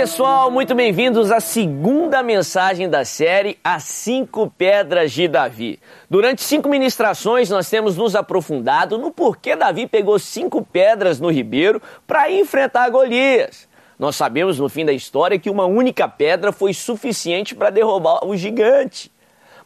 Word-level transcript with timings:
Pessoal, 0.00 0.48
muito 0.48 0.76
bem-vindos 0.76 1.32
à 1.32 1.40
segunda 1.40 2.22
mensagem 2.22 2.88
da 2.88 3.04
série 3.04 3.58
As 3.64 3.82
Cinco 3.82 4.48
Pedras 4.48 5.10
de 5.10 5.26
Davi. 5.26 5.80
Durante 6.08 6.40
cinco 6.40 6.68
ministrações, 6.68 7.50
nós 7.50 7.68
temos 7.68 7.96
nos 7.96 8.14
aprofundado 8.14 8.96
no 8.96 9.10
porquê 9.10 9.56
Davi 9.56 9.88
pegou 9.88 10.16
cinco 10.20 10.64
pedras 10.64 11.18
no 11.18 11.28
ribeiro 11.28 11.82
para 12.06 12.30
enfrentar 12.30 12.88
Golias. 12.90 13.68
Nós 13.98 14.14
sabemos 14.14 14.56
no 14.60 14.68
fim 14.68 14.84
da 14.84 14.92
história 14.92 15.36
que 15.36 15.50
uma 15.50 15.66
única 15.66 16.06
pedra 16.06 16.52
foi 16.52 16.72
suficiente 16.72 17.56
para 17.56 17.68
derrubar 17.68 18.24
o 18.24 18.36
gigante. 18.36 19.10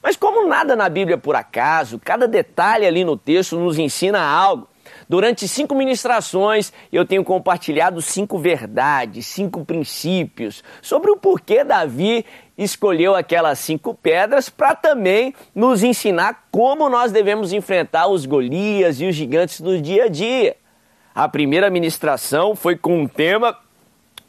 Mas, 0.03 0.17
como 0.17 0.49
nada 0.49 0.75
na 0.75 0.89
Bíblia 0.89 1.17
é 1.17 1.21
por 1.21 1.37
acaso, 1.37 2.01
cada 2.03 2.27
detalhe 2.27 2.87
ali 2.87 3.05
no 3.05 3.19
texto 3.19 3.59
nos 3.59 3.79
ensina 3.79 4.23
algo. 4.23 4.67
Durante 5.09 5.47
cinco 5.47 5.75
ministrações, 5.75 6.73
eu 6.93 7.05
tenho 7.05 7.25
compartilhado 7.25 8.01
cinco 8.01 8.39
verdades, 8.39 9.27
cinco 9.27 9.65
princípios 9.65 10.63
sobre 10.81 11.11
o 11.11 11.17
porquê 11.17 11.65
Davi 11.65 12.25
escolheu 12.57 13.15
aquelas 13.15 13.59
cinco 13.59 13.95
pedras 13.95 14.49
para 14.49 14.75
também 14.75 15.35
nos 15.55 15.83
ensinar 15.83 16.47
como 16.51 16.89
nós 16.89 17.13
devemos 17.13 17.53
enfrentar 17.53 18.07
os 18.09 18.27
Golias 18.27 19.01
e 19.01 19.07
os 19.07 19.15
gigantes 19.15 19.61
do 19.61 19.81
dia 19.81 20.05
a 20.05 20.09
dia. 20.09 20.57
A 21.15 21.29
primeira 21.29 21.69
ministração 21.71 22.57
foi 22.57 22.77
com 22.77 23.05
o 23.05 23.09
tema 23.09 23.57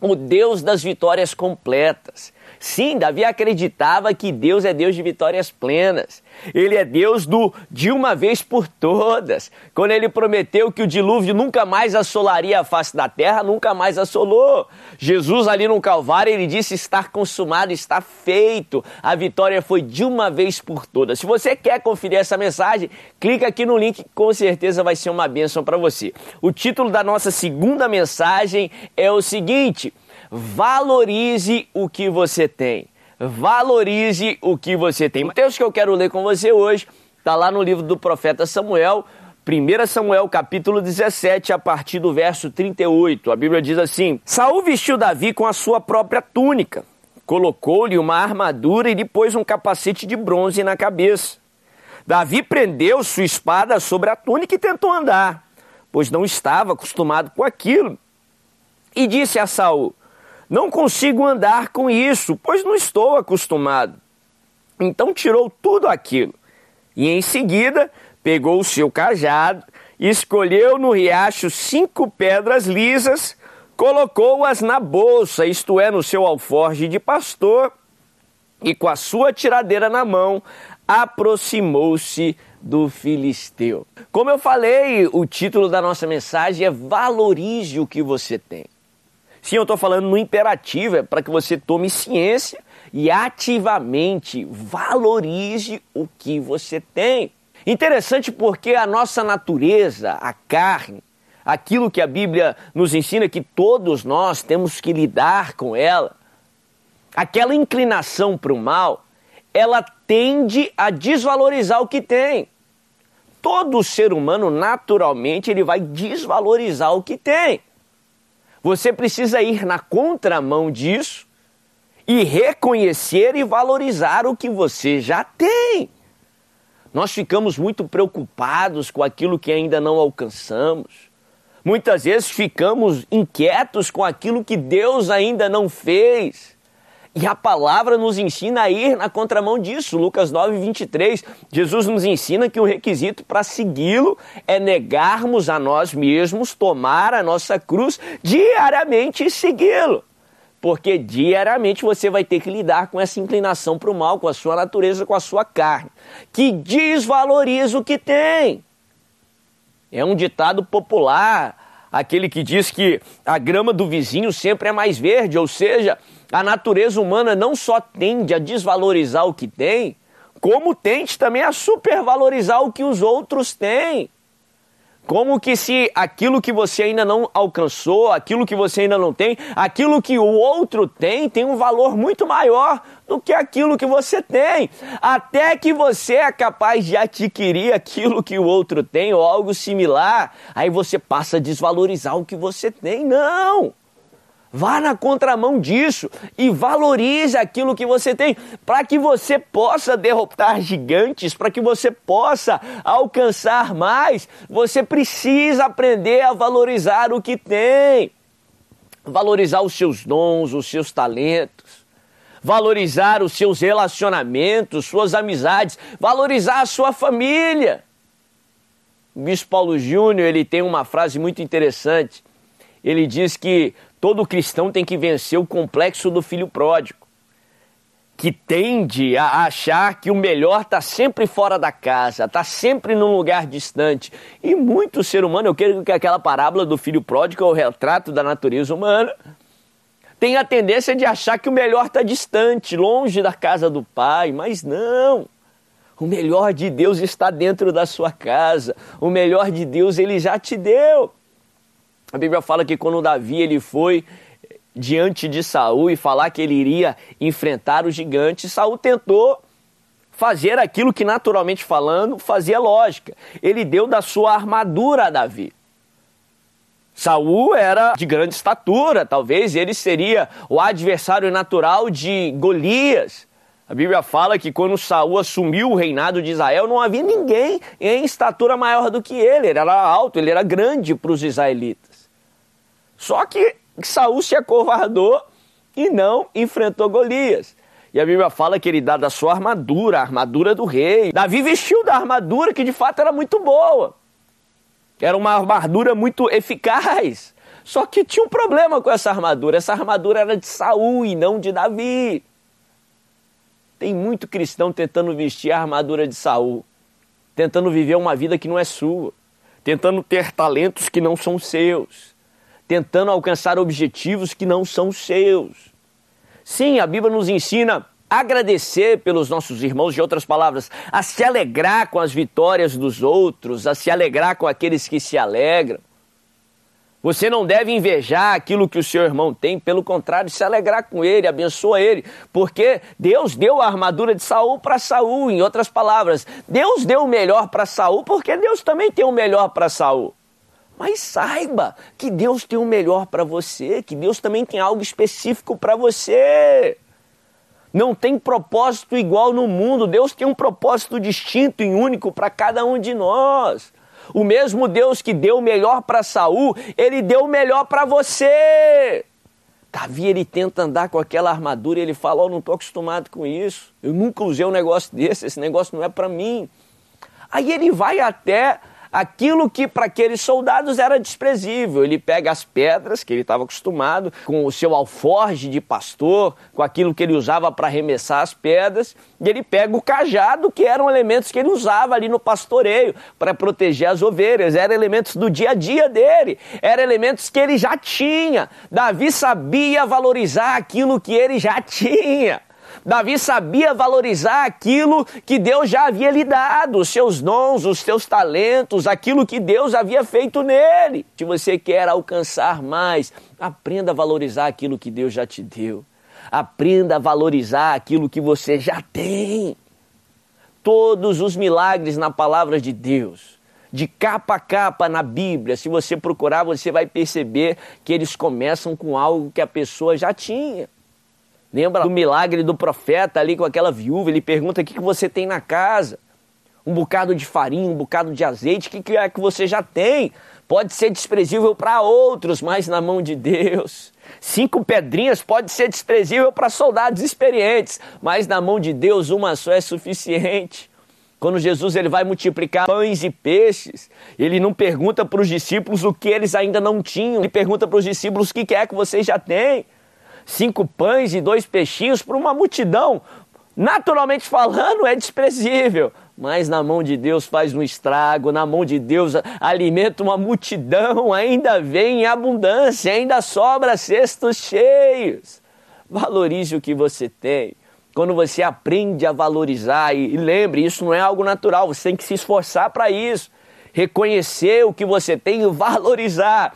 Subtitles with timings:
[0.05, 2.33] O Deus das Vitórias Completas.
[2.59, 6.21] Sim, Davi acreditava que Deus é Deus de vitórias plenas.
[6.53, 9.51] Ele é Deus do de uma vez por todas.
[9.73, 13.97] Quando ele prometeu que o dilúvio nunca mais assolaria a face da terra, nunca mais
[13.97, 14.67] assolou.
[14.97, 18.83] Jesus ali no Calvário, ele disse estar consumado, está feito.
[19.01, 21.19] A vitória foi de uma vez por todas.
[21.19, 25.27] Se você quer conferir essa mensagem, clica aqui no link, com certeza vai ser uma
[25.27, 26.13] bênção para você.
[26.41, 29.92] O título da nossa segunda mensagem é o seguinte:
[30.33, 32.87] valorize o que você tem.
[33.19, 35.23] Valorize o que você tem.
[35.23, 36.87] O texto que eu quero ler com você hoje
[37.19, 39.05] está lá no livro do profeta Samuel,
[39.47, 43.31] 1 Samuel capítulo 17, a partir do verso 38.
[43.31, 46.83] A Bíblia diz assim: Saul vestiu Davi com a sua própria túnica,
[47.27, 51.37] colocou-lhe uma armadura e lhe pôs um capacete de bronze na cabeça.
[52.07, 55.47] Davi prendeu sua espada sobre a túnica e tentou andar,
[55.91, 57.99] pois não estava acostumado com aquilo.
[58.95, 59.95] E disse a Saul:
[60.49, 63.95] não consigo andar com isso, pois não estou acostumado.
[64.79, 66.33] Então tirou tudo aquilo
[66.95, 67.91] e em seguida
[68.21, 69.63] pegou o seu cajado,
[69.99, 73.37] escolheu no riacho cinco pedras lisas,
[73.75, 77.73] colocou-as na bolsa, isto é, no seu alforge de pastor,
[78.61, 80.41] e com a sua tiradeira na mão,
[80.87, 83.85] aproximou-se do filisteu.
[84.09, 88.65] Como eu falei, o título da nossa mensagem é Valorize o que você tem.
[89.43, 95.83] Sim, eu estou falando no imperativo, é para que você tome ciência e ativamente valorize
[95.93, 97.29] o que você tem.
[97.67, 101.03] Interessante porque a nossa natureza, a carne,
[101.43, 106.15] aquilo que a Bíblia nos ensina que todos nós temos que lidar com ela,
[107.13, 109.03] aquela inclinação para o mal,
[109.53, 112.47] ela tende a desvalorizar o que tem.
[113.41, 117.59] Todo ser humano, naturalmente, ele vai desvalorizar o que tem.
[118.63, 121.27] Você precisa ir na contramão disso
[122.07, 125.89] e reconhecer e valorizar o que você já tem.
[126.93, 131.11] Nós ficamos muito preocupados com aquilo que ainda não alcançamos.
[131.65, 136.52] Muitas vezes ficamos inquietos com aquilo que Deus ainda não fez.
[137.15, 139.97] E a palavra nos ensina a ir na contramão disso.
[139.97, 141.23] Lucas 9, 23.
[141.51, 147.21] Jesus nos ensina que o requisito para segui-lo é negarmos a nós mesmos, tomar a
[147.21, 150.03] nossa cruz diariamente e segui-lo.
[150.59, 154.33] Porque diariamente você vai ter que lidar com essa inclinação para o mal, com a
[154.33, 155.91] sua natureza, com a sua carne,
[156.31, 158.63] que desvaloriza o que tem.
[159.91, 164.97] É um ditado popular aquele que diz que a grama do vizinho sempre é mais
[164.97, 165.95] verde, ou seja,
[166.33, 169.95] a natureza humana não só tende a desvalorizar o que tem,
[170.41, 174.09] como tende também a supervalorizar o que os outros têm.
[175.05, 179.37] Como que se aquilo que você ainda não alcançou, aquilo que você ainda não tem,
[179.55, 184.21] aquilo que o outro tem, tem um valor muito maior do que aquilo que você
[184.21, 184.69] tem.
[185.01, 190.33] Até que você é capaz de adquirir aquilo que o outro tem ou algo similar,
[190.55, 193.05] aí você passa a desvalorizar o que você tem.
[193.05, 193.73] Não!
[194.55, 200.61] Vá na contramão disso e valorize aquilo que você tem, para que você possa derrotar
[200.61, 204.29] gigantes, para que você possa alcançar mais.
[204.47, 208.11] Você precisa aprender a valorizar o que tem,
[209.03, 211.83] valorizar os seus dons, os seus talentos,
[212.43, 217.83] valorizar os seus relacionamentos, suas amizades, valorizar a sua família.
[219.15, 222.23] O Bispo Paulo Júnior ele tem uma frase muito interessante.
[222.83, 227.07] Ele diz que Todo cristão tem que vencer o complexo do filho pródigo,
[228.17, 233.15] que tende a achar que o melhor está sempre fora da casa, está sempre num
[233.15, 234.11] lugar distante.
[234.43, 238.11] E muito ser humano, eu quero que aquela parábola do filho pródigo é o retrato
[238.11, 239.15] da natureza humana,
[240.19, 244.33] tem a tendência de achar que o melhor está distante, longe da casa do pai,
[244.33, 245.27] mas não.
[245.97, 248.75] O melhor de Deus está dentro da sua casa.
[248.99, 251.13] O melhor de Deus ele já te deu.
[252.13, 254.05] A Bíblia fala que quando Davi ele foi
[254.75, 259.41] diante de Saul e falar que ele iria enfrentar o gigante, Saul tentou
[260.11, 263.15] fazer aquilo que naturalmente falando fazia lógica.
[263.41, 265.51] Ele deu da sua armadura a Davi.
[266.93, 273.27] Saul era de grande estatura, talvez ele seria o adversário natural de Golias.
[273.67, 278.05] A Bíblia fala que quando Saul assumiu o reinado de Israel, não havia ninguém em
[278.05, 279.47] estatura maior do que ele.
[279.47, 281.92] Ele era alto, ele era grande para os israelitas.
[283.03, 285.21] Só que Saul se acovardou
[285.75, 287.53] e não enfrentou Golias.
[287.93, 291.11] E a Bíblia fala que ele dá da sua armadura, a armadura do rei.
[291.11, 293.93] Davi vestiu da armadura que de fato era muito boa.
[295.01, 297.35] Era uma armadura muito eficaz.
[297.65, 299.57] Só que tinha um problema com essa armadura.
[299.57, 302.23] Essa armadura era de Saul e não de Davi.
[303.77, 306.63] Tem muito cristão tentando vestir a armadura de Saul,
[307.35, 309.11] tentando viver uma vida que não é sua,
[309.61, 312.12] tentando ter talentos que não são seus,
[312.67, 315.73] tentando alcançar objetivos que não são seus.
[316.43, 321.23] Sim, a Bíblia nos ensina a agradecer pelos nossos irmãos, de outras palavras, a se
[321.23, 325.79] alegrar com as vitórias dos outros, a se alegrar com aqueles que se alegram.
[327.01, 331.03] Você não deve invejar aquilo que o seu irmão tem, pelo contrário, se alegrar com
[331.03, 336.25] ele, abençoa ele, porque Deus deu a armadura de Saul para Saul, em outras palavras,
[336.47, 340.15] Deus deu o melhor para Saul, porque Deus também tem o melhor para Saul.
[340.77, 345.55] Mas saiba que Deus tem o melhor para você, que Deus também tem algo específico
[345.55, 346.77] para você.
[347.71, 352.63] Não tem propósito igual no mundo, Deus tem um propósito distinto e único para cada
[352.63, 353.73] um de nós.
[354.13, 359.05] O mesmo Deus que deu o melhor para Saul, ele deu o melhor para você.
[359.71, 363.25] Davi ele tenta andar com aquela armadura e ele fala: "Oh, não estou acostumado com
[363.25, 363.73] isso.
[363.81, 365.25] Eu nunca usei um negócio desse.
[365.25, 366.47] Esse negócio não é para mim."
[367.31, 368.59] Aí ele vai até
[368.93, 371.83] aquilo que para aqueles soldados era desprezível.
[371.83, 376.61] Ele pega as pedras que ele estava acostumado, com o seu alforge de pastor, com
[376.61, 380.89] aquilo que ele usava para arremessar as pedras, e ele pega o cajado, que eram
[380.89, 385.51] elementos que ele usava ali no pastoreio para proteger as ovelhas, eram elementos do dia
[385.51, 388.49] a dia dele, eram elementos que ele já tinha.
[388.71, 392.41] Davi sabia valorizar aquilo que ele já tinha.
[392.85, 398.05] Davi sabia valorizar aquilo que Deus já havia lhe dado, os seus dons, os seus
[398.05, 401.05] talentos, aquilo que Deus havia feito nele.
[401.17, 405.85] Se você quer alcançar mais, aprenda a valorizar aquilo que Deus já te deu.
[406.29, 409.55] Aprenda a valorizar aquilo que você já tem.
[410.61, 413.39] Todos os milagres na palavra de Deus,
[413.71, 418.75] de capa a capa na Bíblia, se você procurar, você vai perceber que eles começam
[418.75, 420.69] com algo que a pessoa já tinha.
[421.53, 424.09] Lembra do milagre do profeta ali com aquela viúva?
[424.09, 425.99] Ele pergunta: o que, que você tem na casa?
[426.65, 429.61] Um bocado de farinha, um bocado de azeite, o que, que é que você já
[429.61, 430.11] tem?
[430.47, 433.91] Pode ser desprezível para outros, mas na mão de Deus.
[434.19, 439.51] Cinco pedrinhas pode ser desprezível para soldados experientes, mas na mão de Deus uma só
[439.51, 440.71] é suficiente.
[441.19, 445.93] Quando Jesus ele vai multiplicar pães e peixes, ele não pergunta para os discípulos o
[445.93, 449.05] que eles ainda não tinham, ele pergunta para os discípulos o que é que vocês
[449.05, 449.65] já têm
[450.25, 453.01] cinco pães e dois peixinhos para uma multidão.
[453.55, 458.79] Naturalmente falando, é desprezível, mas na mão de Deus faz um estrago, na mão de
[458.79, 465.41] Deus alimenta uma multidão, ainda vem em abundância, ainda sobra cestos cheios.
[465.87, 467.53] Valorize o que você tem.
[467.93, 472.03] Quando você aprende a valorizar, e, lembre, isso não é algo natural, você tem que
[472.03, 473.29] se esforçar para isso.
[473.71, 476.55] Reconhecer o que você tem e valorizar.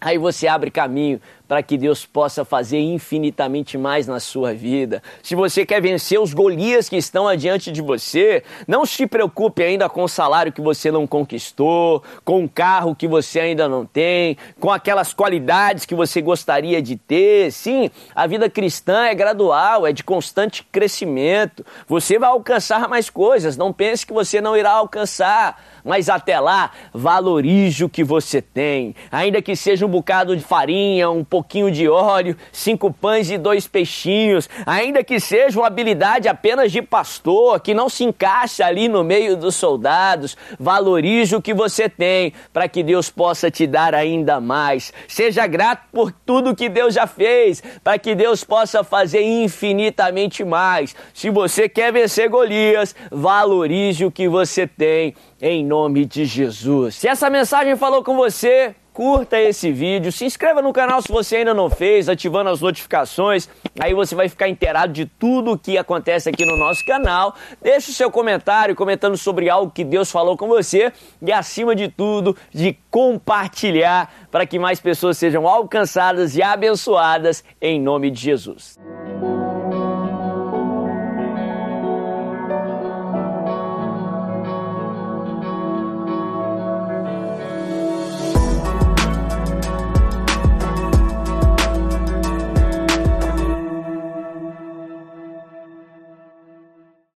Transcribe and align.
Aí 0.00 0.16
você 0.16 0.46
abre 0.46 0.70
caminho 0.70 1.20
para 1.46 1.62
que 1.62 1.76
Deus 1.76 2.06
possa 2.06 2.44
fazer 2.44 2.78
infinitamente 2.78 3.76
mais 3.76 4.06
na 4.06 4.18
sua 4.18 4.54
vida. 4.54 5.02
Se 5.22 5.34
você 5.34 5.66
quer 5.66 5.80
vencer 5.80 6.18
os 6.18 6.32
Golias 6.32 6.88
que 6.88 6.96
estão 6.96 7.28
adiante 7.28 7.70
de 7.70 7.82
você, 7.82 8.42
não 8.66 8.86
se 8.86 9.06
preocupe 9.06 9.62
ainda 9.62 9.88
com 9.88 10.04
o 10.04 10.08
salário 10.08 10.52
que 10.52 10.60
você 10.60 10.90
não 10.90 11.06
conquistou, 11.06 12.02
com 12.24 12.44
o 12.44 12.48
carro 12.48 12.94
que 12.94 13.06
você 13.06 13.40
ainda 13.40 13.68
não 13.68 13.84
tem, 13.84 14.36
com 14.58 14.70
aquelas 14.70 15.12
qualidades 15.12 15.84
que 15.84 15.94
você 15.94 16.22
gostaria 16.22 16.80
de 16.80 16.96
ter. 16.96 17.52
Sim, 17.52 17.90
a 18.14 18.26
vida 18.26 18.48
cristã 18.48 19.04
é 19.04 19.14
gradual, 19.14 19.86
é 19.86 19.92
de 19.92 20.02
constante 20.02 20.64
crescimento. 20.72 21.64
Você 21.86 22.18
vai 22.18 22.30
alcançar 22.30 22.88
mais 22.88 23.10
coisas, 23.10 23.56
não 23.56 23.72
pense 23.72 24.06
que 24.06 24.12
você 24.12 24.40
não 24.40 24.56
irá 24.56 24.70
alcançar 24.70 25.62
mas 25.84 26.08
até 26.08 26.40
lá, 26.40 26.70
valorize 26.92 27.84
o 27.84 27.88
que 27.88 28.02
você 28.02 28.40
tem. 28.40 28.94
Ainda 29.12 29.42
que 29.42 29.54
seja 29.54 29.84
um 29.84 29.88
bocado 29.88 30.34
de 30.34 30.42
farinha, 30.42 31.10
um 31.10 31.22
pouquinho 31.34 31.68
de 31.68 31.88
óleo, 31.88 32.36
cinco 32.52 32.92
pães 32.92 33.28
e 33.28 33.36
dois 33.36 33.66
peixinhos, 33.66 34.48
ainda 34.64 35.02
que 35.02 35.18
seja 35.18 35.58
uma 35.58 35.66
habilidade 35.66 36.28
apenas 36.28 36.70
de 36.70 36.80
pastor, 36.80 37.58
que 37.58 37.74
não 37.74 37.88
se 37.88 38.04
encaixa 38.04 38.64
ali 38.64 38.86
no 38.86 39.02
meio 39.02 39.36
dos 39.36 39.56
soldados, 39.56 40.36
valorize 40.60 41.34
o 41.34 41.42
que 41.42 41.52
você 41.52 41.88
tem, 41.88 42.32
para 42.52 42.68
que 42.68 42.84
Deus 42.84 43.10
possa 43.10 43.50
te 43.50 43.66
dar 43.66 43.96
ainda 43.96 44.40
mais. 44.40 44.92
Seja 45.08 45.44
grato 45.48 45.88
por 45.90 46.12
tudo 46.12 46.54
que 46.54 46.68
Deus 46.68 46.94
já 46.94 47.08
fez, 47.08 47.60
para 47.82 47.98
que 47.98 48.14
Deus 48.14 48.44
possa 48.44 48.84
fazer 48.84 49.22
infinitamente 49.22 50.44
mais. 50.44 50.94
Se 51.12 51.30
você 51.30 51.68
quer 51.68 51.92
vencer 51.92 52.28
Golias, 52.28 52.94
valorize 53.10 54.04
o 54.04 54.12
que 54.12 54.28
você 54.28 54.68
tem 54.68 55.16
em 55.42 55.64
nome 55.64 56.04
de 56.04 56.26
Jesus. 56.26 56.94
Se 56.94 57.08
essa 57.08 57.28
mensagem 57.28 57.74
falou 57.76 58.04
com 58.04 58.14
você, 58.14 58.72
curta 58.94 59.38
esse 59.40 59.72
vídeo, 59.72 60.12
se 60.12 60.24
inscreva 60.24 60.62
no 60.62 60.72
canal 60.72 61.02
se 61.02 61.08
você 61.08 61.38
ainda 61.38 61.52
não 61.52 61.68
fez, 61.68 62.08
ativando 62.08 62.48
as 62.48 62.60
notificações. 62.60 63.48
Aí 63.80 63.92
você 63.92 64.14
vai 64.14 64.28
ficar 64.28 64.48
inteirado 64.48 64.92
de 64.92 65.04
tudo 65.04 65.52
o 65.52 65.58
que 65.58 65.76
acontece 65.76 66.28
aqui 66.28 66.46
no 66.46 66.56
nosso 66.56 66.84
canal. 66.86 67.34
Deixe 67.60 67.90
o 67.90 67.94
seu 67.94 68.08
comentário 68.08 68.76
comentando 68.76 69.16
sobre 69.16 69.50
algo 69.50 69.72
que 69.72 69.84
Deus 69.84 70.12
falou 70.12 70.36
com 70.36 70.46
você 70.46 70.92
e, 71.20 71.32
acima 71.32 71.74
de 71.74 71.88
tudo, 71.88 72.36
de 72.54 72.78
compartilhar 72.88 74.14
para 74.30 74.46
que 74.46 74.60
mais 74.60 74.80
pessoas 74.80 75.18
sejam 75.18 75.48
alcançadas 75.48 76.36
e 76.36 76.42
abençoadas 76.42 77.42
em 77.60 77.80
nome 77.80 78.12
de 78.12 78.20
Jesus. 78.20 78.78